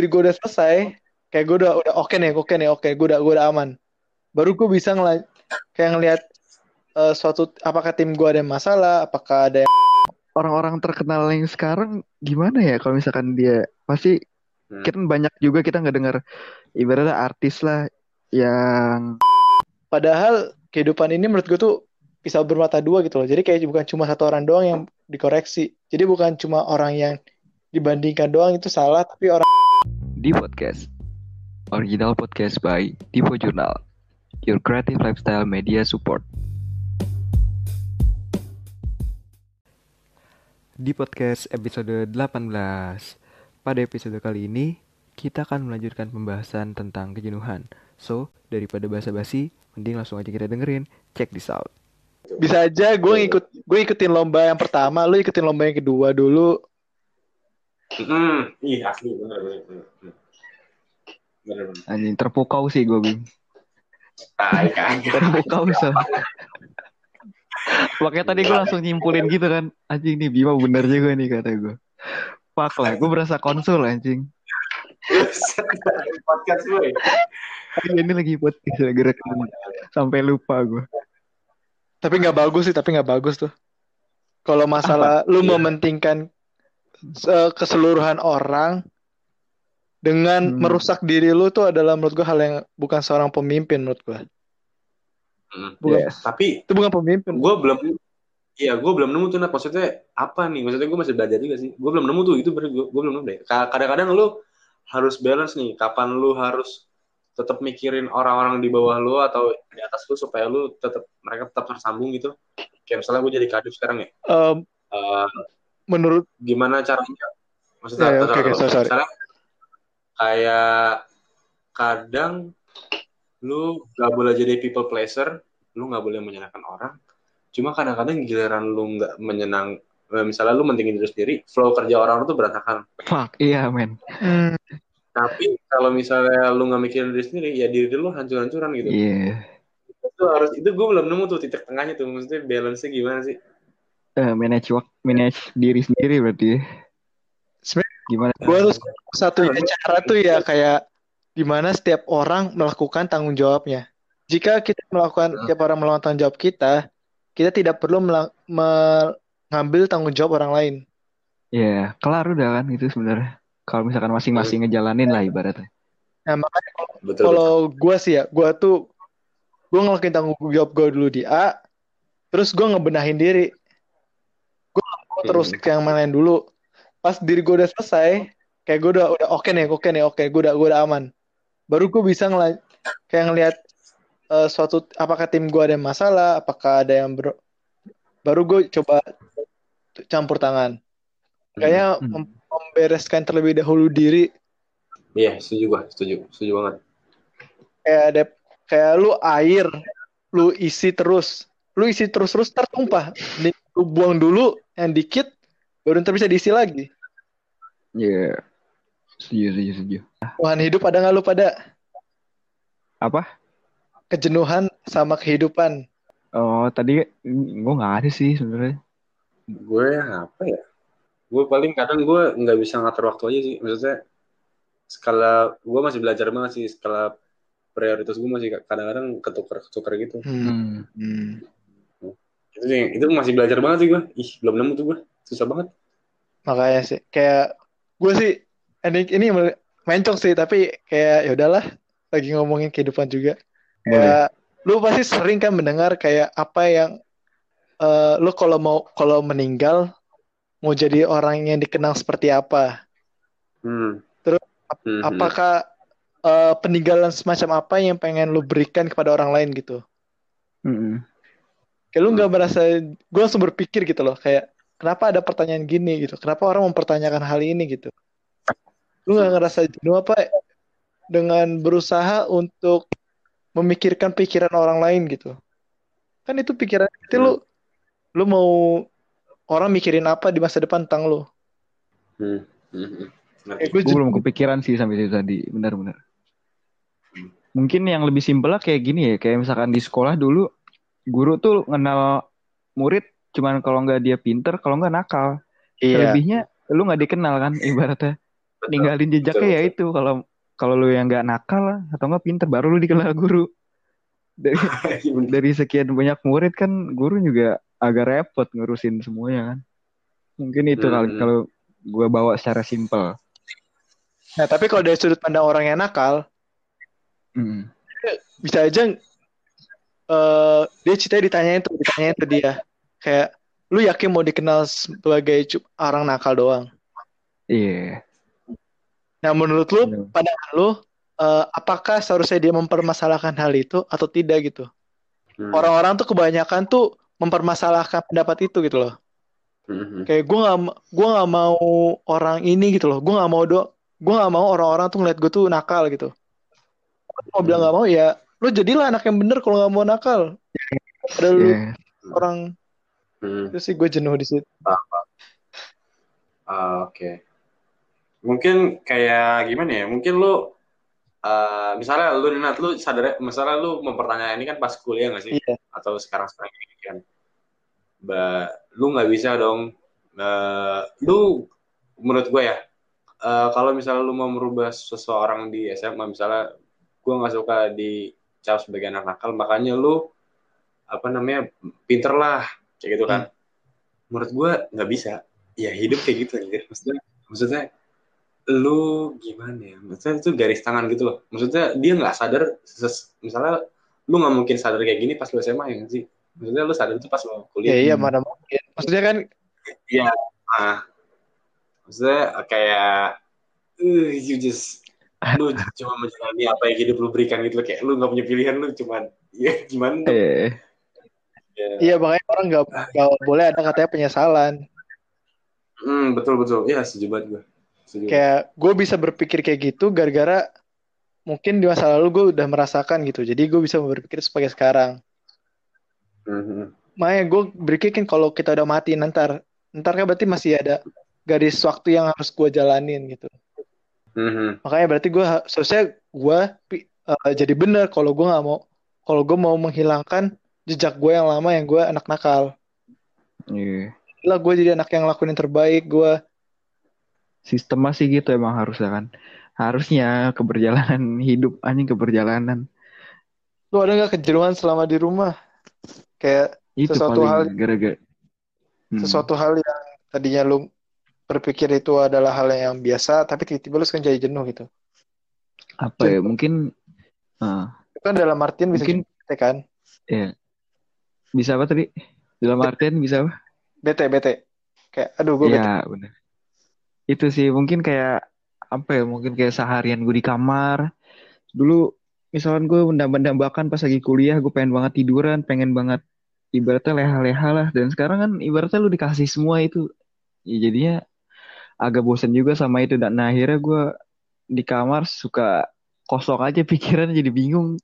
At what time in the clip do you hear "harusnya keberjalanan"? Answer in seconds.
449.56-451.20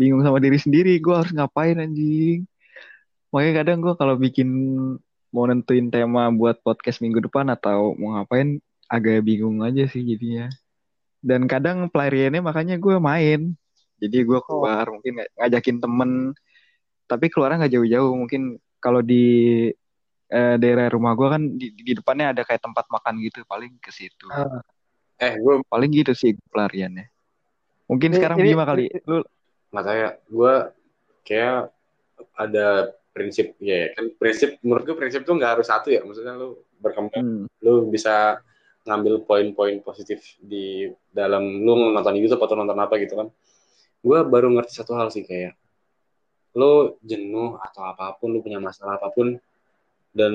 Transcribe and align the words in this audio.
bingung 0.00 0.24
sama 0.24 0.40
diri 0.40 0.56
sendiri 0.56 0.96
gue 0.98 1.14
harus 1.14 1.30
ngapain 1.36 1.76
anjing 1.76 2.48
makanya 3.28 3.54
kadang 3.62 3.78
gue 3.84 3.94
kalau 4.00 4.16
bikin 4.16 4.48
mau 5.34 5.50
nentuin 5.50 5.90
tema 5.90 6.30
buat 6.30 6.62
podcast 6.62 7.02
minggu 7.02 7.26
depan 7.26 7.50
atau 7.50 7.98
mau 7.98 8.14
ngapain 8.14 8.62
agak 8.86 9.26
bingung 9.26 9.66
aja 9.66 9.90
sih 9.90 10.06
jadinya. 10.06 10.46
Dan 11.18 11.50
kadang 11.50 11.90
pelariannya 11.90 12.38
makanya 12.38 12.78
gue 12.78 12.96
main. 13.02 13.40
Jadi 13.98 14.16
gue 14.22 14.38
oh. 14.38 14.44
keluar 14.46 14.86
oh. 14.86 14.94
mungkin 14.94 15.26
ngajakin 15.34 15.82
temen. 15.82 16.10
Tapi 17.10 17.26
keluarnya 17.34 17.66
nggak 17.66 17.74
jauh-jauh. 17.74 18.14
Mungkin 18.14 18.62
kalau 18.78 19.02
di 19.02 19.66
eh, 20.30 20.56
daerah 20.60 20.88
rumah 20.92 21.12
gue 21.16 21.28
kan 21.28 21.42
di, 21.56 21.72
di 21.74 21.92
depannya 21.96 22.36
ada 22.36 22.42
kayak 22.44 22.62
tempat 22.62 22.86
makan 22.88 23.20
gitu. 23.24 23.44
Paling 23.44 23.76
ke 23.80 23.90
situ. 23.90 24.26
Uh. 24.30 24.60
Eh 25.20 25.38
gue 25.38 25.64
paling 25.66 25.90
gitu 25.90 26.12
sih 26.12 26.34
pelariannya. 26.50 27.08
Mungkin 27.88 28.10
ini, 28.12 28.16
sekarang 28.16 28.38
Bima 28.40 28.64
kali. 28.64 28.88
Lu 29.04 29.20
nggak 29.74 29.84
tahu 29.84 29.98
Gue 30.30 30.54
kayak 31.26 31.74
ada 32.38 32.94
prinsip 33.14 33.54
ya 33.62 33.70
yeah, 33.70 33.86
kan 33.94 34.10
prinsip 34.18 34.58
menurut 34.66 34.82
gue 34.82 34.96
prinsip 34.98 35.22
tuh 35.22 35.38
nggak 35.38 35.58
harus 35.58 35.70
satu 35.70 35.88
ya 35.90 36.02
maksudnya 36.02 36.34
lu 36.34 36.58
berkembang 36.82 37.46
hmm. 37.46 37.46
lu 37.62 37.86
bisa 37.86 38.42
ngambil 38.84 39.22
poin-poin 39.24 39.78
positif 39.80 40.36
di 40.42 40.90
dalam 41.14 41.62
lu 41.62 41.94
nonton 41.94 42.18
YouTube 42.18 42.42
atau 42.42 42.58
nonton 42.58 42.76
apa 42.76 42.98
gitu 42.98 43.14
kan 43.14 43.30
gue 44.04 44.18
baru 44.26 44.50
ngerti 44.52 44.82
satu 44.82 44.98
hal 44.98 45.08
sih 45.14 45.22
kayak 45.22 45.54
lu 46.58 46.98
jenuh 47.06 47.56
atau 47.62 47.86
apa 47.86 48.18
pun 48.18 48.34
lu 48.34 48.42
punya 48.42 48.58
masalah 48.58 48.98
apa 48.98 49.14
pun 49.14 49.38
dan 50.14 50.32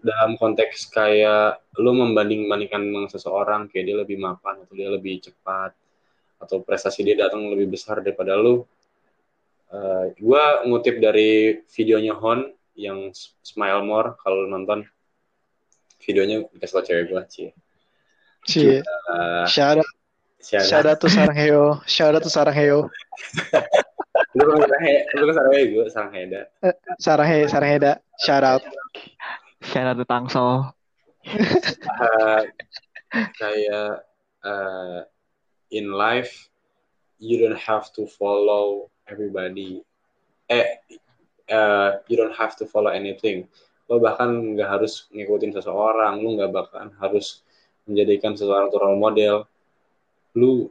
dalam 0.00 0.34
konteks 0.34 0.90
kayak 0.90 1.60
lu 1.78 1.92
membanding-bandingkan 1.94 2.82
dengan 2.82 3.06
seseorang 3.06 3.68
kayak 3.70 3.84
dia 3.86 3.96
lebih 4.00 4.16
mapan 4.18 4.64
atau 4.64 4.74
dia 4.74 4.88
lebih 4.90 5.22
cepat 5.22 5.76
atau 6.40 6.64
prestasi 6.64 7.04
dia 7.04 7.16
datang 7.20 7.46
lebih 7.52 7.68
besar 7.68 8.00
daripada 8.00 8.34
lu 8.34 8.64
uh, 9.70 10.04
eh, 10.08 10.16
gue 10.16 10.44
ngutip 10.66 10.98
dari 10.98 11.62
videonya 11.68 12.16
Hon 12.16 12.48
yang 12.74 13.12
Smile 13.44 13.84
More 13.84 14.16
kalau 14.24 14.48
nonton. 14.48 14.88
Videonya 16.00 16.48
dikasih 16.48 16.74
tau 16.80 16.84
cewek 16.88 17.04
gue 17.12 17.22
cie 17.28 17.50
cie 18.48 18.80
uh, 18.80 19.44
out. 19.44 20.96
tuh 20.96 21.12
sarang 21.12 21.36
heo. 21.36 21.76
Out 21.84 22.22
tuh 22.24 22.32
sarang 22.32 22.56
heo 22.56 22.88
lu 24.36 24.42
kan 24.46 24.58
sarang 24.62 24.82
he 24.86 24.96
lu 25.18 25.24
kan 25.26 25.34
sarang 25.34 25.52
gue 25.54 25.84
sarang 25.90 26.12
heda. 26.14 26.40
Eh, 26.62 26.74
sarang 27.02 27.28
he 27.28 27.38
sarang 27.50 27.70
heda. 27.70 27.92
Shout 28.22 28.44
out. 28.46 28.62
Shout 29.60 29.86
out 29.86 29.96
tuh 30.00 30.08
tangsel 30.08 30.70
uh, 31.26 32.42
kayak 33.36 33.92
uh, 34.44 35.00
in 35.70 35.92
life 35.92 36.48
you 37.20 37.36
don't 37.36 37.58
have 37.58 37.92
to 37.92 38.08
follow 38.08 38.88
everybody. 39.06 39.84
Eh 40.48 40.80
uh, 41.52 42.00
you 42.08 42.16
don't 42.16 42.34
have 42.34 42.56
to 42.56 42.64
follow 42.64 42.90
anything. 42.90 43.44
Lo 43.90 44.00
bahkan 44.00 44.56
nggak 44.56 44.80
harus 44.80 45.10
ngikutin 45.12 45.52
seseorang 45.60 46.22
lo 46.24 46.28
nggak 46.38 46.52
bahkan 46.54 46.88
harus 46.98 47.44
menjadikan 47.84 48.32
seseorang 48.32 48.72
itu 48.72 48.78
role 48.80 49.00
model. 49.00 49.36
Lu 50.38 50.70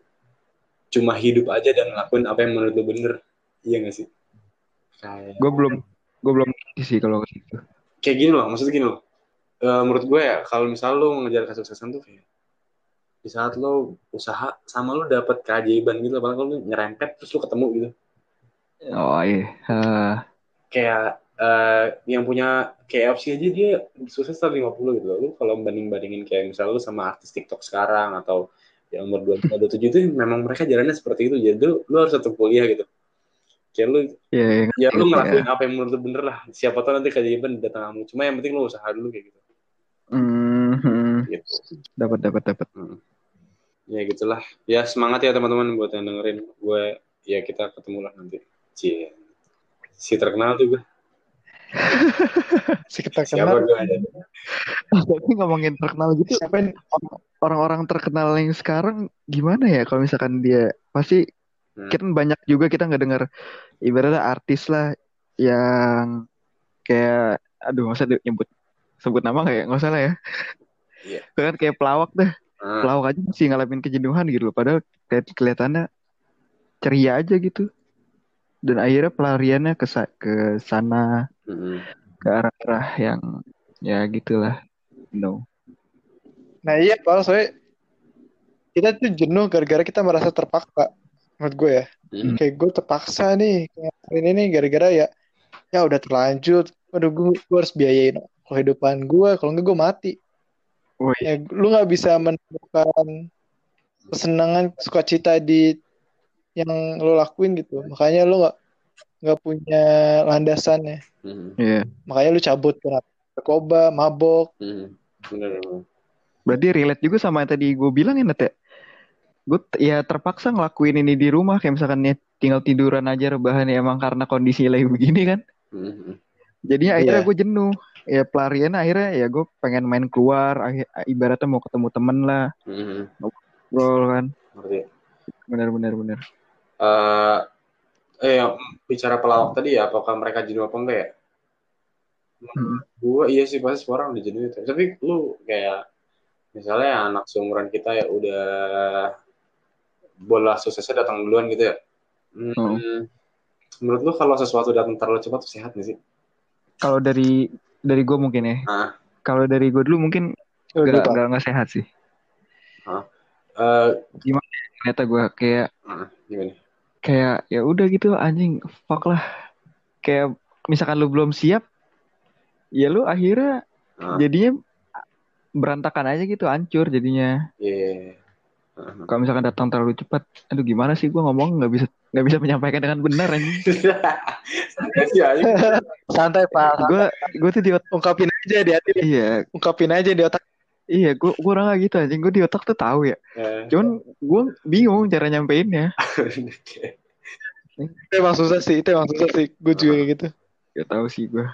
cuma 0.89 1.13
hidup 1.13 1.53
aja 1.53 1.69
dan 1.69 1.93
ngelakuin 1.93 2.25
apa 2.25 2.39
yang 2.41 2.51
menurut 2.57 2.73
lu 2.73 2.85
bener 2.89 3.13
iya 3.65 3.77
gak 3.83 3.95
sih 3.95 4.07
kayak 4.99 5.39
gue 5.39 5.51
belum 5.51 5.73
gue 6.19 6.33
belum 6.35 6.49
sih 6.83 6.99
kalau 6.99 7.23
gitu 7.27 7.63
kayak 8.03 8.17
gini 8.19 8.31
loh 8.35 8.45
maksudnya 8.51 8.73
gini 8.75 8.85
loh 8.87 8.99
uh, 9.63 9.83
menurut 9.87 10.05
gue 10.07 10.21
ya 10.21 10.37
kalau 10.43 10.65
misal 10.67 10.95
lu 10.99 11.15
mengejar 11.19 11.47
kesuksesan 11.47 11.95
tuh 11.95 12.01
kayak 12.03 12.25
di 13.19 13.27
saat 13.27 13.59
lo 13.59 13.99
usaha 14.15 14.55
sama 14.63 14.95
lo 14.95 15.03
dapet 15.07 15.43
keajaiban 15.43 15.99
gitu 15.99 16.23
apalagi 16.23 16.39
lo 16.39 16.57
nyerempet 16.63 17.19
terus 17.19 17.31
lo 17.35 17.39
ketemu 17.43 17.65
gitu 17.75 17.89
oh 18.95 19.21
iya 19.23 19.47
uh... 19.67 20.15
kayak 20.71 21.19
uh, 21.39 21.85
yang 22.05 22.27
punya 22.27 22.75
kayak 22.85 23.15
opsi 23.15 23.33
aja 23.33 23.47
dia 23.49 23.71
sukses 24.11 24.35
tahun 24.37 24.59
50 24.75 24.99
gitu 24.99 25.05
loh. 25.07 25.17
Lu 25.17 25.29
kalau 25.39 25.55
banding-bandingin 25.63 26.27
kayak 26.27 26.51
misalnya 26.53 26.75
lu 26.75 26.81
sama 26.83 27.15
artis 27.15 27.31
TikTok 27.31 27.63
sekarang 27.63 28.13
atau 28.19 28.51
yang 28.91 29.07
umur 29.07 29.39
25 29.39 29.79
27 29.79 29.89
itu 29.89 29.99
memang 30.11 30.43
mereka 30.43 30.67
jalannya 30.67 30.93
seperti 30.93 31.31
itu. 31.31 31.35
Jadi 31.39 31.57
lu, 31.63 31.81
lu 31.87 31.95
harus 31.95 32.13
tetap 32.13 32.35
kuliah 32.35 32.67
gitu. 32.67 32.83
Kayak 33.79 33.89
lu 33.95 33.99
yeah, 34.35 34.49
yeah, 34.67 34.67
ya 34.75 34.89
lu 34.91 35.07
ngelakuin 35.07 35.47
yeah. 35.47 35.55
apa 35.55 35.61
yang 35.63 35.71
menurut 35.79 35.91
lu 35.95 35.99
bener 36.03 36.21
lah. 36.27 36.37
Siapa 36.51 36.83
tahu 36.83 36.99
nanti 36.99 37.15
keajaiban 37.15 37.63
datang 37.63 37.95
kamu. 37.95 38.01
Cuma 38.11 38.27
yang 38.27 38.35
penting 38.43 38.51
lu 38.59 38.67
usaha 38.67 38.83
dulu 38.91 39.07
kayak 39.07 39.31
gitu. 39.31 39.39
Mm 40.11 40.73
-hmm. 40.83 41.11
gitu. 41.31 41.51
Dapat 41.95 42.19
dapat 42.19 42.43
dapat. 42.43 42.67
Hmm. 42.75 42.99
Ya 43.87 44.03
gitulah. 44.03 44.43
Ya 44.67 44.83
semangat 44.83 45.23
ya 45.23 45.31
teman-teman 45.31 45.79
buat 45.79 45.95
yang 45.95 46.03
dengerin. 46.03 46.43
Gue 46.59 46.99
ya 47.23 47.39
kita 47.39 47.71
ketemu 47.71 48.03
lah 48.03 48.11
nanti. 48.19 48.43
Cie. 48.75 49.15
Si 49.95 50.19
terkenal 50.19 50.59
tuh 50.59 50.67
gue. 50.75 50.81
si 52.91 52.99
kita 52.99 53.23
kenal. 53.23 53.63
Tapi 54.89 55.31
ngomongin 55.37 55.77
terkenal 55.77 56.17
gitu, 56.17 56.33
siapa 56.33 56.73
orang-orang 57.39 57.85
terkenal 57.85 58.35
yang 58.35 58.51
sekarang 58.57 59.07
gimana 59.29 59.69
ya 59.69 59.85
kalau 59.85 60.03
misalkan 60.03 60.41
dia 60.43 60.73
pasti 60.89 61.29
hmm. 61.77 61.89
kita 61.93 62.03
banyak 62.09 62.39
juga 62.49 62.67
kita 62.67 62.89
nggak 62.89 63.01
dengar 63.01 63.21
ibaratnya 63.79 64.21
artis 64.23 64.67
lah 64.67 64.95
yang 65.39 66.27
kayak 66.83 67.39
aduh 67.59 67.89
nggak 67.89 67.97
usah 67.99 68.07
nyebut 68.23 68.47
sebut 68.99 69.23
nama 69.23 69.43
kayak 69.47 69.67
nggak 69.67 69.79
usah 69.79 69.91
lah 69.91 70.01
ya. 70.01 70.13
Yeah. 70.99 71.23
kan 71.31 71.55
kayak 71.55 71.79
pelawak 71.79 72.11
deh. 72.11 72.27
Hmm. 72.59 72.83
Pelawak 72.83 73.15
aja 73.15 73.19
masih 73.23 73.47
ngalamin 73.47 73.79
kejenuhan 73.79 74.27
gitu 74.27 74.51
loh. 74.51 74.55
Padahal 74.55 74.83
kelihatannya 75.07 75.87
ceria 76.83 77.23
aja 77.23 77.35
gitu 77.39 77.71
dan 78.59 78.77
akhirnya 78.79 79.11
pelariannya 79.11 79.73
ke 79.75 79.87
ke 80.19 80.59
sana 80.63 81.27
mm-hmm. 81.47 81.77
ke 82.19 82.27
arah-arah 82.27 82.87
yang 82.99 83.21
ya 83.79 84.03
gitulah 84.11 84.63
no 85.15 85.47
nah 86.59 86.75
iya 86.75 86.99
pak 86.99 87.23
soalnya 87.23 87.55
kita 88.75 88.95
tuh 88.99 89.11
jenuh 89.15 89.47
gara-gara 89.47 89.83
kita 89.83 90.03
merasa 90.03 90.31
terpaksa 90.31 90.91
menurut 91.39 91.55
gue 91.55 91.71
ya 91.71 91.85
mm-hmm. 92.11 92.35
kayak 92.35 92.53
gue 92.59 92.69
terpaksa 92.75 93.25
nih 93.39 93.71
ini 94.11 94.29
nih 94.35 94.47
gara-gara 94.51 94.87
ya 94.91 95.07
ya 95.71 95.79
udah 95.87 95.99
terlanjut 96.03 96.69
waduh 96.91 97.09
gue, 97.09 97.31
gue 97.39 97.57
harus 97.57 97.73
biayain 97.73 98.19
kehidupan 98.49 99.07
gue 99.07 99.29
kalau 99.39 99.55
enggak 99.55 99.65
gue 99.71 99.77
mati 99.77 100.11
oh, 100.99 101.15
iya. 101.23 101.39
ya, 101.39 101.47
lu 101.55 101.71
nggak 101.71 101.87
bisa 101.87 102.19
menemukan 102.19 103.07
kesenangan 104.11 104.75
sukacita 104.81 105.39
di 105.39 105.79
yang 106.57 106.99
lo 106.99 107.15
lakuin 107.15 107.55
gitu 107.55 107.85
makanya 107.87 108.27
lo 108.27 108.43
nggak 108.43 108.55
nggak 109.23 109.39
punya 109.39 109.83
landasan 110.27 110.79
ya 110.83 110.99
mm. 111.23 111.49
yeah. 111.55 111.83
makanya 112.03 112.29
lo 112.35 112.41
cabut 112.41 112.75
ke 112.81 112.87
narkoba 112.89 113.93
mabok 113.93 114.51
mm. 114.59 114.91
berarti 116.43 116.67
relate 116.73 117.03
juga 117.05 117.21
sama 117.21 117.45
yang 117.45 117.51
tadi 117.53 117.77
gue 117.77 117.91
bilang 117.93 118.17
ya 118.17 118.25
Nat 118.25 118.41
ya 118.41 118.51
gue 119.49 119.59
ya 119.81 120.05
terpaksa 120.05 120.53
ngelakuin 120.53 121.01
ini 121.01 121.17
di 121.17 121.33
rumah 121.33 121.57
kayak 121.57 121.81
misalkan 121.81 122.05
ya 122.05 122.13
tinggal 122.37 122.61
tiduran 122.61 123.09
aja 123.09 123.33
rebahan 123.33 123.65
ya 123.65 123.81
emang 123.81 123.97
karena 123.97 124.29
kondisi 124.29 124.69
lagi 124.69 124.85
begini 124.85 125.21
kan 125.25 125.39
mm-hmm. 125.73 126.13
jadinya 126.61 126.93
akhirnya 127.01 127.17
yeah. 127.17 127.25
gue 127.25 127.35
jenuh 127.41 127.71
ya 128.05 128.23
pelarian 128.29 128.73
akhirnya 128.77 129.09
ya 129.17 129.25
gue 129.25 129.43
pengen 129.57 129.89
main 129.89 130.05
keluar 130.05 130.53
ibaratnya 131.09 131.49
mau 131.49 131.61
ketemu 131.65 131.87
temen 131.89 132.17
lah 132.29 132.53
mm-hmm. 132.69 133.01
ngobrol 133.17 134.03
kan 134.13 134.25
benar 135.49 135.67
benar 135.73 135.93
benar 135.97 136.19
uh, 136.77 137.39
eh 138.21 138.45
bicara 138.85 139.17
pelawak 139.17 139.57
tadi 139.57 139.81
ya 139.81 139.89
apakah 139.89 140.13
mereka 140.13 140.45
jenuh 140.45 140.69
apa 140.69 140.77
enggak 140.77 140.97
ya 140.99 141.07
hmm. 142.53 142.77
gue 143.01 143.25
iya 143.33 143.43
sih 143.49 143.57
pasti 143.63 143.87
semua 143.87 144.03
orang 144.03 144.13
udah 144.13 144.23
jenuh 144.23 144.41
tapi 144.61 144.83
lu 145.01 145.41
kayak 145.49 145.89
misalnya 146.53 147.09
anak 147.09 147.25
seumuran 147.25 147.73
kita 147.73 147.97
ya 147.97 148.05
udah 148.05 148.47
bola 150.19 150.59
suksesnya 150.59 151.07
datang 151.07 151.23
duluan 151.23 151.47
gitu 151.47 151.71
ya. 151.71 151.75
Hmm, 152.35 152.53
hmm. 152.53 152.99
menurut 153.81 154.01
lu 154.05 154.11
kalau 154.13 154.35
sesuatu 154.37 154.69
datang 154.69 154.99
terlalu 154.99 155.23
cepat 155.23 155.39
tuh 155.41 155.49
sehat 155.49 155.71
gak 155.73 155.87
sih? 155.87 155.97
Kalau 156.77 156.99
dari 156.99 157.47
dari 157.79 158.01
gue 158.03 158.17
mungkin 158.19 158.43
ya. 158.43 158.57
Nah. 158.67 158.89
kalau 159.23 159.45
dari 159.45 159.69
gue 159.69 159.83
dulu 159.83 160.09
mungkin 160.09 160.33
oh, 160.75 160.83
gak, 160.83 161.05
gak, 161.05 161.27
gak 161.31 161.43
sehat 161.43 161.67
sih. 161.71 161.85
Uh, 163.59 163.99
gimana 164.23 164.47
ternyata 164.79 165.01
gue 165.03 165.23
kayak 165.35 165.67
uh, 165.83 166.07
gimana? 166.31 166.55
kayak 167.03 167.43
ya 167.51 167.61
udah 167.67 167.85
gitu 167.91 168.15
anjing 168.15 168.63
fuck 168.87 169.03
lah. 169.07 169.19
Kayak 169.99 170.35
misalkan 170.71 170.95
lu 170.95 171.11
belum 171.11 171.35
siap 171.35 171.67
ya 172.71 172.87
lu 172.87 173.03
akhirnya 173.03 173.67
uh. 173.99 174.15
jadinya 174.15 174.55
berantakan 175.51 176.07
aja 176.15 176.23
gitu 176.23 176.45
hancur 176.47 176.87
jadinya. 176.87 177.51
Yeah. 177.59 178.15
Uh-huh. 178.79 179.05
kalau 179.05 179.19
misalkan 179.21 179.45
datang 179.45 179.67
terlalu 179.67 179.93
cepat 179.99 180.23
aduh 180.47 180.63
gimana 180.63 180.95
sih 180.95 181.11
gue 181.11 181.21
ngomong 181.21 181.59
nggak 181.59 181.71
bisa 181.71 181.85
nggak 182.15 182.25
bisa 182.25 182.37
menyampaikan 182.39 182.81
dengan 182.81 182.99
benar 183.03 183.27
anjing 183.29 183.59
santai 186.15 186.47
pak 186.49 186.73
gue 186.87 187.03
gue 187.37 187.49
tuh 187.51 187.63
di 187.63 187.71
ungkapin 187.91 188.31
aja 188.31 188.57
di 188.63 188.71
hati 188.71 188.91
iya 189.03 189.43
ungkapin 189.51 189.91
aja 189.91 190.11
di 190.15 190.23
otak 190.23 190.43
Iya, 190.89 191.13
gue 191.13 191.37
gue 191.37 191.51
orang 191.53 191.77
gitu 191.77 192.01
anjing. 192.01 192.17
Gue 192.17 192.33
di 192.33 192.41
otak 192.41 192.65
tuh 192.65 192.73
tahu 192.73 193.05
ya. 193.05 193.17
Yeah. 193.37 193.69
Cuman 193.69 194.01
gue 194.01 194.41
bingung 194.65 195.05
cara 195.05 195.29
nyampeinnya. 195.29 195.93
itu 197.77 198.13
emang 198.17 198.33
susah 198.33 198.57
sih, 198.57 198.81
itu 198.81 198.89
emang 198.89 199.05
susah 199.05 199.29
sih. 199.37 199.53
Gue 199.61 199.77
juga 199.77 199.93
kayak 200.01 200.07
gitu. 200.17 200.27
Gak 200.81 200.87
tahu 200.89 201.05
sih 201.13 201.29
gue. 201.29 201.45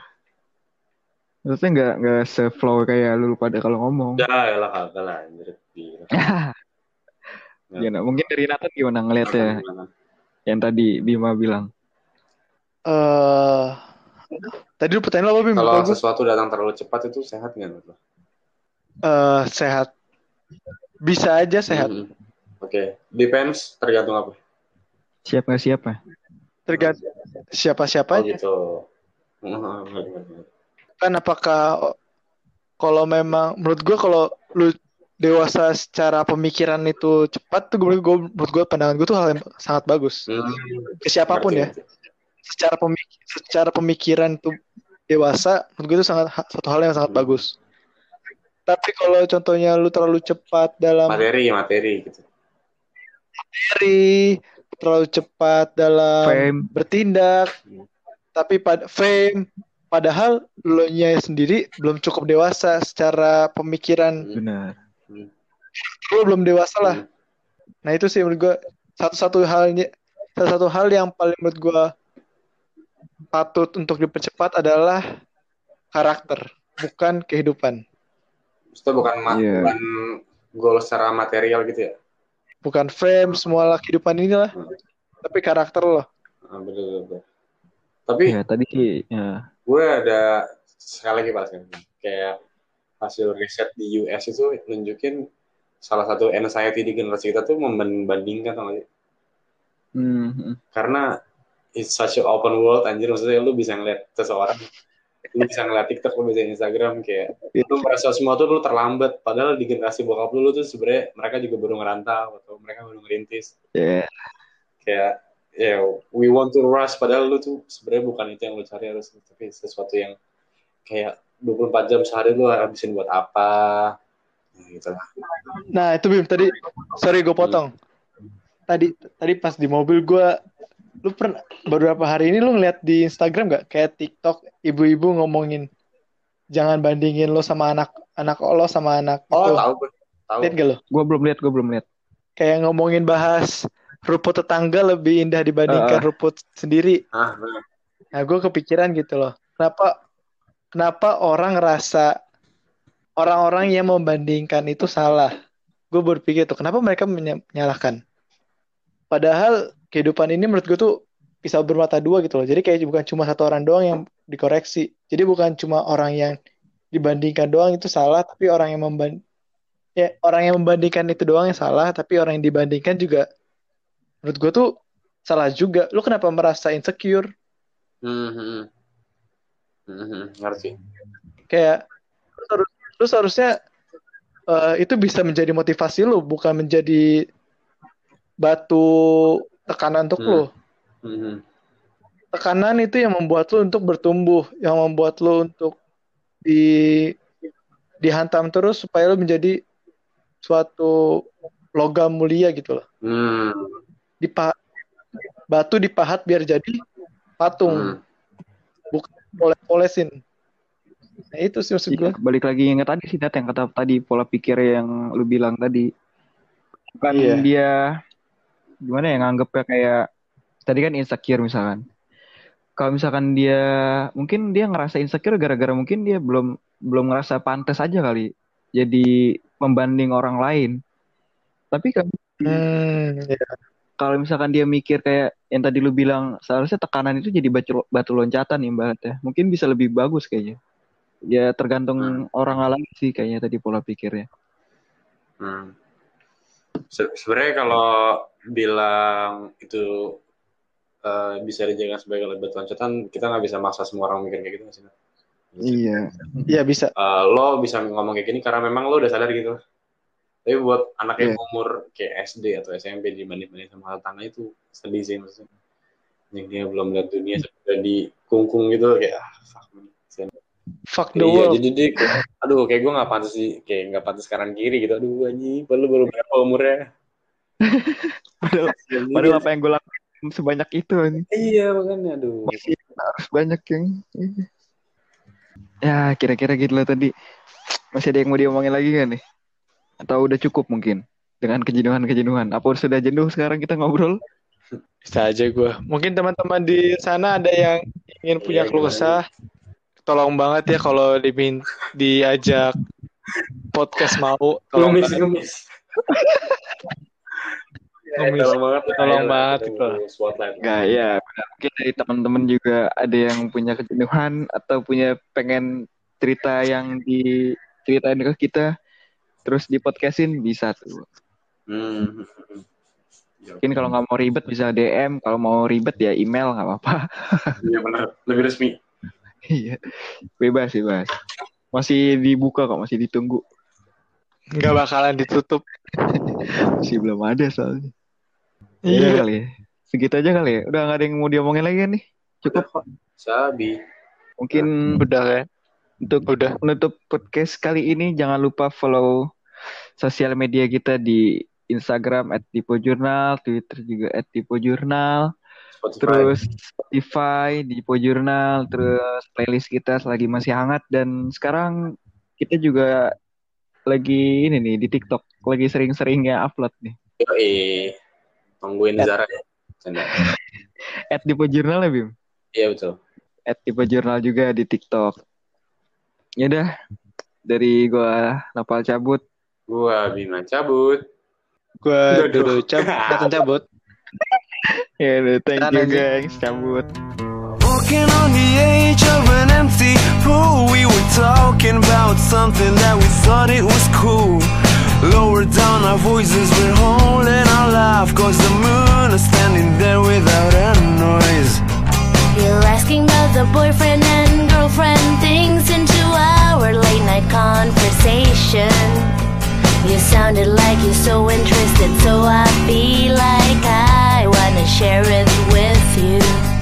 Maksudnya 1.46 1.70
nggak 1.76 1.94
nggak 2.00 2.24
se-flow 2.26 2.88
kayak 2.88 3.20
lu 3.20 3.36
pada 3.36 3.60
kalau 3.60 3.84
ngomong. 3.84 4.18
Ya, 4.18 4.56
ya 4.56 4.58
lah 4.58 4.72
kagak 4.72 5.04
lah. 5.04 5.20
ya, 7.72 7.90
nah, 7.90 8.02
mungkin 8.06 8.26
dari 8.30 8.46
Nathan 8.46 8.72
gimana 8.74 9.00
ngeliatnya? 9.06 9.62
Yang 10.46 10.60
tadi 10.62 10.88
Bima 11.02 11.34
bilang. 11.34 11.74
Eh, 12.86 12.92
uh, 12.92 13.74
tadi 14.78 14.92
lu 14.94 15.02
pertanyaan 15.02 15.34
apa 15.34 15.42
Bima? 15.42 15.60
Kalau 15.66 15.86
sesuatu 15.90 16.22
datang 16.22 16.48
terlalu 16.54 16.74
cepat 16.78 17.10
itu 17.10 17.26
sehat 17.26 17.58
nggak 17.58 17.70
menurut 17.70 17.86
lo? 17.90 17.96
uh, 19.04 19.44
sehat. 19.50 19.92
Bisa 21.02 21.42
aja 21.42 21.60
sehat. 21.60 21.90
Mm 21.92 22.08
-hmm. 22.08 22.64
Oke, 22.64 22.72
okay. 22.72 22.88
depends 23.12 23.76
tergantung 23.82 24.16
apa? 24.16 24.32
Siapa 25.26 25.58
siapa? 25.60 26.00
Tergantung 26.64 27.16
siapa 27.52 27.84
siapa 27.90 28.22
oh, 28.22 28.26
gitu. 28.26 28.56
kan 31.02 31.12
apakah 31.12 31.94
kalau 32.80 33.04
memang 33.04 33.60
menurut 33.60 33.82
gue 33.84 33.98
kalau 34.00 34.32
lu 34.56 34.72
dewasa 35.16 35.72
secara 35.72 36.28
pemikiran 36.28 36.84
itu 36.84 37.30
cepat 37.32 37.72
tuh 37.72 37.80
gue, 37.80 38.04
gue 38.04 38.16
menurut 38.36 38.52
gue 38.52 38.64
pandangan 38.68 39.00
gue 39.00 39.08
tuh 39.08 39.16
hal 39.16 39.28
yang 39.36 39.42
sangat 39.56 39.84
bagus 39.88 40.28
hmm. 40.28 41.00
ke 41.00 41.08
siapa 41.08 41.40
pun 41.40 41.56
ya 41.56 41.72
secara 42.44 42.76
pemik 42.76 43.08
secara 43.24 43.70
pemikiran 43.72 44.36
tuh 44.38 44.54
dewasa 45.08 45.66
menurut 45.76 45.88
gue 45.88 45.98
itu 46.04 46.08
sangat 46.08 46.36
satu 46.52 46.68
hal 46.68 46.84
yang 46.84 46.96
sangat 46.96 47.16
hmm. 47.16 47.20
bagus 47.24 47.56
tapi 48.66 48.90
kalau 48.98 49.22
contohnya 49.30 49.78
lu 49.78 49.94
terlalu 49.94 50.20
cepat 50.26 50.74
dalam 50.82 51.06
materi 51.06 51.54
materi 51.54 51.94
gitu. 52.02 52.22
Materi 53.30 54.42
terlalu 54.82 55.06
cepat 55.14 55.78
dalam 55.78 56.26
fame. 56.26 56.60
bertindak. 56.74 57.54
Hmm. 57.62 57.86
Tapi 58.34 58.58
pada 58.58 58.90
fame 58.90 59.48
padahal 59.88 60.44
lo 60.66 60.86
nya 60.90 61.16
sendiri 61.22 61.70
belum 61.78 62.02
cukup 62.02 62.26
dewasa 62.26 62.82
secara 62.82 63.54
pemikiran. 63.54 64.34
Benar. 64.34 64.85
Lu 66.14 66.22
belum 66.24 66.42
dewasa 66.46 66.78
lah. 66.82 66.98
Hmm. 67.04 67.10
Nah, 67.86 67.92
itu 67.94 68.10
sih 68.10 68.22
menurut 68.22 68.40
gue 68.40 68.56
satu-satu 68.98 69.44
halnya 69.46 69.92
salah 70.36 70.52
satu 70.60 70.68
hal 70.68 70.88
yang 70.92 71.08
paling 71.16 71.38
menurut 71.40 71.60
gue 71.60 71.84
patut 73.32 73.70
untuk 73.80 74.00
dipercepat 74.00 74.60
adalah 74.60 75.02
karakter, 75.92 76.52
bukan 76.76 77.24
kehidupan. 77.24 77.88
Itu 78.76 78.92
bukan 78.92 79.16
yeah. 79.40 79.64
bukan 79.64 79.80
goal 80.56 80.78
secara 80.84 81.16
material 81.16 81.64
gitu 81.68 81.92
ya? 81.92 81.94
Bukan 82.60 82.92
frame 82.92 83.38
semua 83.38 83.80
kehidupan 83.80 84.20
ini 84.20 84.36
lah. 84.36 84.52
Hmm. 84.52 84.68
Tapi 85.26 85.40
karakter 85.42 85.82
loh. 85.82 86.06
Ah, 86.46 86.62
betul, 86.62 87.08
betul. 87.08 87.22
Tapi 88.06 88.26
ya, 88.38 88.42
tadi 88.46 88.68
ya. 89.10 89.50
gue 89.66 89.86
ada 89.86 90.46
sekali 90.78 91.26
lagi 91.26 91.32
pas 91.34 91.50
kayak 91.98 92.38
hasil 93.02 93.34
riset 93.34 93.74
di 93.74 94.06
US 94.06 94.30
itu 94.30 94.46
nunjukin 94.70 95.26
salah 95.86 96.10
satu 96.10 96.34
anxiety 96.34 96.82
di 96.82 96.98
generasi 96.98 97.30
kita 97.30 97.46
tuh 97.46 97.62
membandingkan 97.62 98.58
sama 98.58 98.82
Hmm. 99.96 100.60
karena 100.76 101.24
it's 101.72 101.96
such 101.96 102.20
a 102.20 102.24
open 102.28 102.60
world 102.60 102.84
anjir. 102.84 103.08
Maksudnya 103.08 103.40
lu 103.40 103.56
bisa 103.56 103.80
ngeliat 103.80 104.12
seseorang 104.12 104.60
lu 105.36 105.44
bisa 105.48 105.64
ngeliat 105.64 105.88
TikTok 105.88 106.14
lu 106.20 106.32
bisa 106.32 106.44
Instagram 106.44 107.00
kayak 107.00 107.40
lu 107.56 107.76
merasa 107.80 108.12
semua 108.12 108.36
tuh 108.36 108.50
lu 108.50 108.60
terlambat. 108.60 109.24
Padahal 109.24 109.56
di 109.56 109.64
generasi 109.68 110.04
bokap 110.04 110.36
lu, 110.36 110.44
lu 110.44 110.52
tuh 110.52 110.68
sebenarnya 110.68 111.16
mereka 111.16 111.40
juga 111.40 111.56
baru 111.64 111.74
ngerantau 111.80 112.28
atau 112.44 112.54
mereka 112.60 112.84
baru 112.84 113.00
ngerintis. 113.00 113.56
Yeah. 113.72 114.10
kayak 114.86 115.18
ya 115.56 115.80
we 116.12 116.28
want 116.28 116.52
to 116.52 116.62
rush. 116.62 117.00
Padahal 117.00 117.32
lu 117.32 117.40
tuh 117.40 117.64
sebenarnya 117.72 118.04
bukan 118.04 118.26
itu 118.36 118.42
yang 118.44 118.56
lu 118.60 118.64
cari 118.68 118.86
harus 118.92 119.16
tapi 119.16 119.48
sesuatu 119.48 119.96
yang 119.96 120.20
kayak 120.84 121.24
24 121.40 121.90
jam 121.92 122.02
sehari 122.04 122.36
lu 122.36 122.52
habisin 122.52 122.92
buat 122.92 123.08
apa 123.08 123.50
nah, 124.56 124.68
gitu 124.72 124.90
lah 124.92 125.06
Nah 125.72 125.88
itu 125.96 126.06
Bim 126.12 126.26
tadi, 126.28 126.52
sorry 127.00 127.24
gue 127.24 127.36
potong. 127.36 127.72
Tadi 128.66 128.92
tadi 129.16 129.34
pas 129.38 129.56
di 129.56 129.68
mobil 129.70 130.02
gue, 130.02 130.28
lu 131.06 131.14
pernah 131.14 131.40
beberapa 131.70 132.02
hari 132.02 132.34
ini 132.34 132.42
lu 132.42 132.58
ngeliat 132.58 132.82
di 132.82 133.06
Instagram 133.06 133.46
gak 133.52 133.66
kayak 133.70 133.94
TikTok 134.02 134.42
ibu-ibu 134.66 135.22
ngomongin 135.22 135.70
jangan 136.50 136.82
bandingin 136.82 137.30
lo 137.30 137.46
sama 137.46 137.78
anak 137.78 137.94
anak 138.18 138.42
lo 138.42 138.66
sama 138.66 139.02
anak 139.02 139.22
oh 139.30 139.46
itu. 139.46 139.54
tahu 139.54 139.74
tahu 140.26 140.40
Lihat 140.42 140.54
gak 140.58 140.68
lo? 140.68 140.76
Gue 140.90 141.04
belum 141.06 141.22
lihat, 141.30 141.38
gue 141.38 141.52
belum 141.54 141.68
lihat. 141.78 141.86
Kayak 142.34 142.66
ngomongin 142.66 143.06
bahas 143.06 143.70
rumput 144.02 144.42
tetangga 144.42 144.82
lebih 144.82 145.22
indah 145.22 145.46
dibandingkan 145.46 146.02
Ah. 146.02 146.06
rumput 146.10 146.42
sendiri. 146.58 147.06
ah 147.14 147.38
bener. 147.38 147.62
Nah 148.10 148.22
gue 148.26 148.38
kepikiran 148.42 148.90
gitu 148.98 149.22
loh. 149.22 149.38
Kenapa 149.54 150.02
kenapa 150.74 151.10
orang 151.22 151.62
ngerasa 151.62 152.25
orang-orang 153.16 153.72
yang 153.72 153.88
membandingkan 153.88 154.64
itu 154.68 154.86
salah? 154.86 155.32
Gue 155.90 156.04
berpikir 156.04 156.44
tuh 156.46 156.60
kenapa 156.60 156.78
mereka 156.84 157.08
menyalahkan? 157.08 158.04
Padahal 159.08 159.72
kehidupan 159.90 160.30
ini 160.36 160.46
menurut 160.46 160.66
gue 160.68 160.78
tuh 160.78 160.94
pisau 161.40 161.64
bermata 161.64 162.02
dua 162.04 162.20
gitu 162.26 162.42
loh. 162.42 162.48
Jadi 162.48 162.62
kayak 162.62 162.84
bukan 162.84 163.04
cuma 163.08 163.24
satu 163.24 163.48
orang 163.48 163.64
doang 163.64 163.86
yang 163.86 164.00
dikoreksi. 164.28 164.92
Jadi 165.08 165.24
bukan 165.24 165.56
cuma 165.56 165.86
orang 165.88 166.12
yang 166.14 166.34
dibandingkan 166.92 167.48
doang 167.48 167.78
itu 167.78 167.88
salah, 167.88 168.26
tapi 168.26 168.52
orang 168.52 168.76
yang 168.76 168.82
memban 168.84 169.24
ya 169.96 170.12
orang 170.20 170.52
yang 170.52 170.56
membandingkan 170.60 171.08
itu 171.08 171.24
doang 171.24 171.48
yang 171.48 171.58
salah, 171.58 171.96
tapi 171.96 172.20
orang 172.20 172.42
yang 172.42 172.46
dibandingkan 172.52 173.00
juga 173.00 173.32
menurut 174.20 174.38
gue 174.42 174.52
tuh 174.52 174.70
salah 175.24 175.48
juga. 175.54 175.88
Lu 175.96 176.04
kenapa 176.04 176.28
merasa 176.34 176.74
insecure? 176.76 177.30
Hmm, 178.04 178.32
hmm. 178.34 178.64
Hmm, 179.86 180.06
hmm, 180.10 180.26
ngerti 180.42 180.82
kayak 181.46 181.86
lu, 182.96 183.04
lu 183.04 183.06
seharusnya 183.06 183.60
eh, 184.48 184.86
itu 184.86 184.96
bisa 184.96 185.26
menjadi 185.26 185.52
motivasi 185.52 186.06
lu 186.08 186.22
bukan 186.24 186.64
menjadi 186.64 187.28
batu 188.36 189.42
tekanan 189.66 190.08
untuk 190.08 190.22
Hmm. 190.22 190.32
lu. 190.32 190.44
Hmm, 191.06 191.36
tekanan 192.34 192.82
itu 192.82 193.04
yang 193.06 193.14
membuat 193.14 193.52
lu 193.54 193.62
untuk 193.64 193.86
bertumbuh 193.86 194.50
yang 194.60 194.76
membuat 194.76 195.22
lu 195.22 195.46
untuk 195.46 195.78
di 196.42 197.14
dihantam 198.02 198.50
terus 198.54 198.82
supaya 198.84 199.10
lu 199.10 199.18
menjadi 199.18 199.62
suatu 200.42 201.26
logam 201.74 202.14
mulia 202.14 202.54
gitu 202.54 202.78
loh. 202.82 202.88
Hmm, 203.02 203.52
Dipa 204.22 204.54
batu 205.46 205.78
dipahat 205.78 206.26
biar 206.26 206.42
jadi 206.46 206.74
patung. 207.38 207.98
Hmm. 207.98 208.04
bukan 208.94 209.12
poles-polesin 209.36 210.10
nah 211.16 211.40
itu 211.40 211.60
sih 211.64 211.74
maksud 211.76 211.92
gue 211.96 212.12
balik 212.20 212.44
lagi 212.44 212.68
yang 212.68 212.84
tadi 212.84 213.08
sih 213.08 213.16
Nat, 213.16 213.32
yang 213.32 213.48
kata 213.48 213.72
tadi 213.72 214.04
pola 214.04 214.28
pikir 214.28 214.60
yang 214.60 215.16
lu 215.16 215.24
bilang 215.24 215.56
tadi. 215.56 215.92
Bukan 216.96 217.14
Iya. 217.16 217.36
dia 217.40 217.72
gimana 218.80 219.08
ya 219.12 219.18
nganggepnya 219.24 219.64
kayak 219.64 220.04
tadi 220.68 220.80
kan 220.84 220.94
insecure 220.96 221.42
misalkan. 221.44 221.88
Kalau 222.76 222.92
misalkan 222.92 223.32
dia 223.32 223.62
mungkin 224.12 224.52
dia 224.52 224.68
ngerasa 224.68 225.00
insecure 225.00 225.40
gara-gara 225.40 225.72
mungkin 225.72 226.04
dia 226.04 226.20
belum 226.20 226.60
belum 226.84 227.06
ngerasa 227.08 227.40
pantas 227.40 227.80
aja 227.80 228.04
kali 228.04 228.36
jadi 228.76 229.40
pembanding 229.56 230.12
orang 230.12 230.36
lain. 230.44 230.72
Tapi 231.72 231.96
kan 231.96 232.12
hmm, 232.44 233.24
ya. 233.32 233.48
kalau 233.96 234.20
misalkan 234.20 234.52
dia 234.52 234.68
mikir 234.68 235.00
kayak 235.00 235.32
yang 235.48 235.64
tadi 235.64 235.80
lu 235.80 235.96
bilang 235.96 236.36
seharusnya 236.44 236.76
tekanan 236.76 237.24
itu 237.24 237.32
jadi 237.32 237.48
batu, 237.48 237.88
batu 237.88 238.12
loncatan 238.12 238.68
ibaratnya. 238.68 239.24
Mungkin 239.24 239.48
bisa 239.48 239.64
lebih 239.64 239.96
bagus 239.96 240.28
kayaknya 240.28 240.60
ya 241.26 241.52
tergantung 241.58 242.30
orang 242.32 242.78
lain 242.78 242.90
sih 242.96 243.10
kayaknya 243.12 243.42
tadi 243.42 243.58
pola 243.60 243.82
pikirnya 243.82 244.30
Hmm. 245.36 245.76
Se- 246.88 247.12
Sebenarnya 247.12 247.60
kalau 247.60 248.24
bilang 248.48 249.52
itu 249.60 250.16
eh, 251.04 251.36
bisa 251.44 251.68
dijadikan 251.68 252.00
sebagai 252.00 252.32
lebat 252.32 252.56
loncatan, 252.56 253.12
kita 253.12 253.28
nggak 253.28 253.44
bisa 253.44 253.60
maksa 253.60 253.84
semua 253.84 254.08
orang 254.08 254.24
mikir 254.24 254.40
kayak 254.40 254.54
gitu 254.56 254.64
sih. 254.72 254.84
Iya 255.56 256.12
ya 256.48 256.62
bisa 256.68 256.92
Eh, 256.96 257.24
lo 257.32 257.60
bisa 257.60 257.84
ngomong 257.84 258.16
kayak 258.16 258.28
gini 258.32 258.40
karena 258.40 258.64
memang 258.64 258.88
lo 258.88 258.96
udah 259.00 259.12
sadar 259.12 259.28
gitu. 259.36 259.60
Tapi 260.48 260.56
buat 260.62 260.96
anak 261.04 261.20
yang 261.20 261.36
umur 261.36 261.92
kayak 261.92 262.32
SD 262.32 262.64
atau 262.64 262.72
SMP 262.72 263.12
dibanding-banding 263.12 263.68
sama 263.68 264.00
tetangga 264.00 264.24
itu 264.24 264.56
sedih 264.72 265.04
sih 265.04 265.20
maksudnya. 265.20 265.60
Yang 266.32 266.48
dia 266.48 266.64
belum 266.64 266.88
lihat 266.96 267.08
dunia 267.12 267.36
sudah 267.44 267.78
dikungkung 267.84 268.72
gitu 268.72 268.96
kayak 269.04 269.20
ah. 269.20 269.35
Fuck 270.88 271.12
the 271.14 271.26
Iya, 271.26 271.34
world 271.34 271.54
jadi 271.60 271.70
dia 271.74 271.88
kayak, 271.94 272.14
aduh 272.42 272.66
kayak 272.70 272.82
gue 272.86 272.92
nggak 272.96 273.10
pantas 273.10 273.32
sih, 273.34 273.50
kayak 273.66 273.84
nggak 273.94 274.06
pantas 274.06 274.26
kanan 274.30 274.52
kiri 274.54 274.82
gitu. 274.86 274.94
Aduh 274.98 275.28
anjing, 275.30 275.66
baru 275.66 275.86
baru 275.90 276.04
berapa 276.10 276.34
umurnya? 276.42 276.80
padahal, 278.44 278.68
padahal 279.16 279.36
apa 279.40 279.48
yang 279.56 279.60
gue 279.64 279.72
lakukan 279.72 280.30
sebanyak 280.36 280.70
itu 280.76 280.96
nih 281.08 281.24
Iya 281.32 281.66
makanya, 281.72 282.12
aduh. 282.20 282.52
masih 282.52 282.76
harus 282.76 283.26
banyak 283.32 283.62
yang 283.72 283.84
ya 285.80 286.12
kira-kira 286.20 286.54
gitu 286.60 286.74
lah 286.76 286.84
tadi 286.88 287.16
masih 287.96 288.12
ada 288.12 288.20
yang 288.24 288.30
mau 288.32 288.40
diomongin 288.40 288.74
lagi 288.74 288.92
kan 288.92 289.08
nih 289.16 289.24
atau 290.02 290.28
udah 290.28 290.36
cukup 290.36 290.68
mungkin 290.68 291.08
dengan 291.40 291.64
kejenuhan-kejenuhan 291.64 292.52
apa 292.52 292.68
sudah 292.76 293.00
jenuh 293.00 293.28
sekarang 293.32 293.64
kita 293.64 293.80
ngobrol 293.80 294.20
Bisa 295.06 295.30
aja 295.30 295.46
gue. 295.46 295.72
Mungkin 295.86 296.18
teman-teman 296.18 296.66
di 296.66 296.98
sana 296.98 297.38
ada 297.38 297.54
yang 297.54 297.86
ingin 298.26 298.42
punya 298.42 298.66
Iya, 298.66 298.70
keluh 298.74 298.90
kesah. 298.90 299.22
Tolong 300.06 300.34
banget 300.34 300.64
ya 300.70 300.80
kalau 300.80 301.18
dimin 301.18 301.66
diajak 301.92 302.78
podcast 303.72 304.16
mau. 304.18 304.62
Tolong 304.70 304.94
Ngemis, 304.94 305.10
banget. 305.10 305.20
ngemis. 305.20 305.52
Ya, 308.06 308.18
Ngemis. 308.24 308.40
tolong 308.40 308.62
banget. 308.62 308.82
Tolong 308.94 309.20
Ayo, 309.20 309.28
banget 309.28 309.60
itu. 309.66 309.88
Enggak 310.56 310.84
ya 310.88 311.10
mungkin 311.18 311.72
dari 311.74 311.92
teman-teman 311.92 312.44
juga 312.46 312.78
ada 312.94 313.18
yang 313.18 313.40
punya 313.50 313.74
kejenuhan 313.74 314.32
atau 314.50 314.78
punya 314.80 315.18
pengen 315.34 315.90
cerita 316.16 316.62
yang 316.62 317.02
diceritain 317.02 318.22
ke 318.32 318.48
kita 318.48 318.78
terus 319.42 319.66
di 319.66 319.78
podcastin 319.78 320.40
bisa 320.40 320.72
tuh 320.74 321.06
Hmm. 321.66 322.22
mungkin 323.42 323.72
kalau 323.74 323.90
nggak 323.90 324.06
mau 324.06 324.18
ribet 324.18 324.46
bisa 324.46 324.70
DM 324.70 325.18
kalau 325.18 325.38
mau 325.38 325.66
ribet 325.66 325.98
ya 325.98 326.14
email 326.14 326.54
nggak 326.54 326.62
apa-apa 326.64 327.10
Iya 327.62 327.82
benar, 327.82 328.04
lebih 328.26 328.44
resmi. 328.46 328.70
Iya, 329.46 329.78
bebas 330.38 330.74
bebas. 330.74 331.08
Masih 331.70 332.18
dibuka 332.18 332.66
kok, 332.66 332.80
masih 332.80 332.98
ditunggu. 332.98 333.44
Nggak 334.54 334.74
bakalan 334.78 335.16
ditutup. 335.18 335.66
Masih 336.78 337.02
belum 337.02 337.18
ada 337.26 337.50
soalnya. 337.50 337.90
Iya 338.86 339.10
Iya. 339.10 339.18
kali 339.18 339.34
ya. 339.42 339.46
Segitu 339.90 340.14
aja 340.22 340.32
kali 340.38 340.52
ya. 340.54 340.62
Udah 340.70 340.80
nggak 340.86 340.98
ada 341.02 341.06
yang 341.10 341.16
mau 341.18 341.30
diomongin 341.32 341.66
lagi 341.66 341.78
kan 341.82 341.90
nih. 341.98 342.04
Cukup 342.46 342.66
kok. 342.70 342.86
Sabi. 343.18 343.82
Mungkin 344.38 344.66
Udah 345.02 345.24
ya. 345.26 345.44
untuk 345.98 346.22
Udah. 346.30 346.62
menutup 346.62 346.94
podcast 347.10 347.58
kali 347.58 347.90
ini 347.90 348.14
jangan 348.14 348.38
lupa 348.38 348.70
follow 348.70 349.34
sosial 349.98 350.38
media 350.38 350.70
kita 350.70 351.02
di 351.02 351.42
Instagram 351.66 352.30
@tipojurnal, 352.54 353.42
Twitter 353.42 353.82
juga 353.82 354.14
@tipojurnal, 354.30 355.34
Spotify. 355.86 356.02
terus 356.02 356.42
Spotify 356.58 357.50
di 357.62 357.74
Tipojurnal, 357.82 358.66
terus 358.66 359.24
playlist 359.38 359.70
kita 359.70 360.02
selagi 360.02 360.26
masih 360.26 360.58
hangat 360.58 360.82
dan 360.90 361.30
sekarang 361.30 361.94
kita 362.36 362.58
juga 362.58 363.14
lagi 363.86 364.50
ini 364.50 364.58
nih 364.58 364.76
di 364.82 364.88
TikTok 364.90 365.22
lagi 365.46 365.70
sering-seringnya 365.70 366.42
upload 366.42 366.74
nih. 366.82 366.96
Yoi. 367.22 367.54
Tungguin 368.58 368.98
Zara 368.98 369.30
ya. 369.30 369.42
At 371.14 371.22
Dipo 371.22 371.46
Jurnal 371.46 371.86
ya 371.86 371.90
Bim? 371.94 372.10
Iya 372.50 372.68
betul. 372.74 372.94
At 373.46 373.62
Dipo 373.62 373.86
Jurnal 373.86 374.18
juga 374.26 374.50
di 374.58 374.66
TikTok. 374.66 375.22
Ya 376.34 376.50
udah 376.50 376.68
dari 377.46 377.86
gua 377.86 378.42
Napal 378.58 378.82
cabut. 378.82 379.22
Gua 379.70 380.10
Bima 380.10 380.42
cabut. 380.42 381.06
Dodo 381.86 382.26
Dodo. 382.34 382.54
cabut, 382.70 382.90
datang 382.90 383.30
cabut. 383.30 383.64
Ya 384.96 385.20
udah 385.20 385.38
thank 385.44 385.60
Tahan 385.60 385.74
you 385.76 385.84
aja. 385.92 385.96
guys 386.24 386.34
cabut. 386.40 386.86
Walking 387.62 388.08
on 388.08 388.30
the 388.32 388.50
edge 388.64 389.04
of 389.04 389.24
an 389.44 389.50
empty 389.52 389.94
pool 390.24 390.72
We 390.72 390.86
were 390.88 391.08
talking 391.14 391.78
about 391.78 392.16
something 392.18 392.74
that 392.74 392.96
we 392.96 393.08
thought 393.28 393.50
it 393.52 393.62
was 393.66 393.84
cool 393.92 394.40
Lower 395.12 395.44
down 395.46 395.84
our 395.84 396.00
voices, 396.00 396.48
we're 396.56 396.78
holding 396.80 397.46
our 397.60 397.70
laugh 397.70 398.10
Cause 398.16 398.38
the 398.40 398.54
moon 398.64 399.12
is 399.14 399.22
standing 399.28 399.78
there 399.78 400.00
without 400.00 400.54
a 400.56 400.72
noise 400.98 401.60
You're 402.40 402.64
asking 402.64 403.04
about 403.06 403.36
the 403.36 403.46
boyfriend 403.52 404.02
and 404.04 404.50
girlfriend 404.50 405.04
things 405.20 405.70
into 405.70 406.02
our 406.16 406.72
late 406.74 407.04
night 407.06 407.28
conversation. 407.30 408.72
You 409.88 410.00
sounded 410.00 410.48
like 410.48 410.80
you're 410.84 410.94
so 410.98 411.30
interested, 411.30 411.92
so 412.02 412.24
I 412.24 412.46
feel 412.68 413.16
share 414.66 415.04
it 415.06 415.28
with 415.54 416.04
you. 416.04 416.55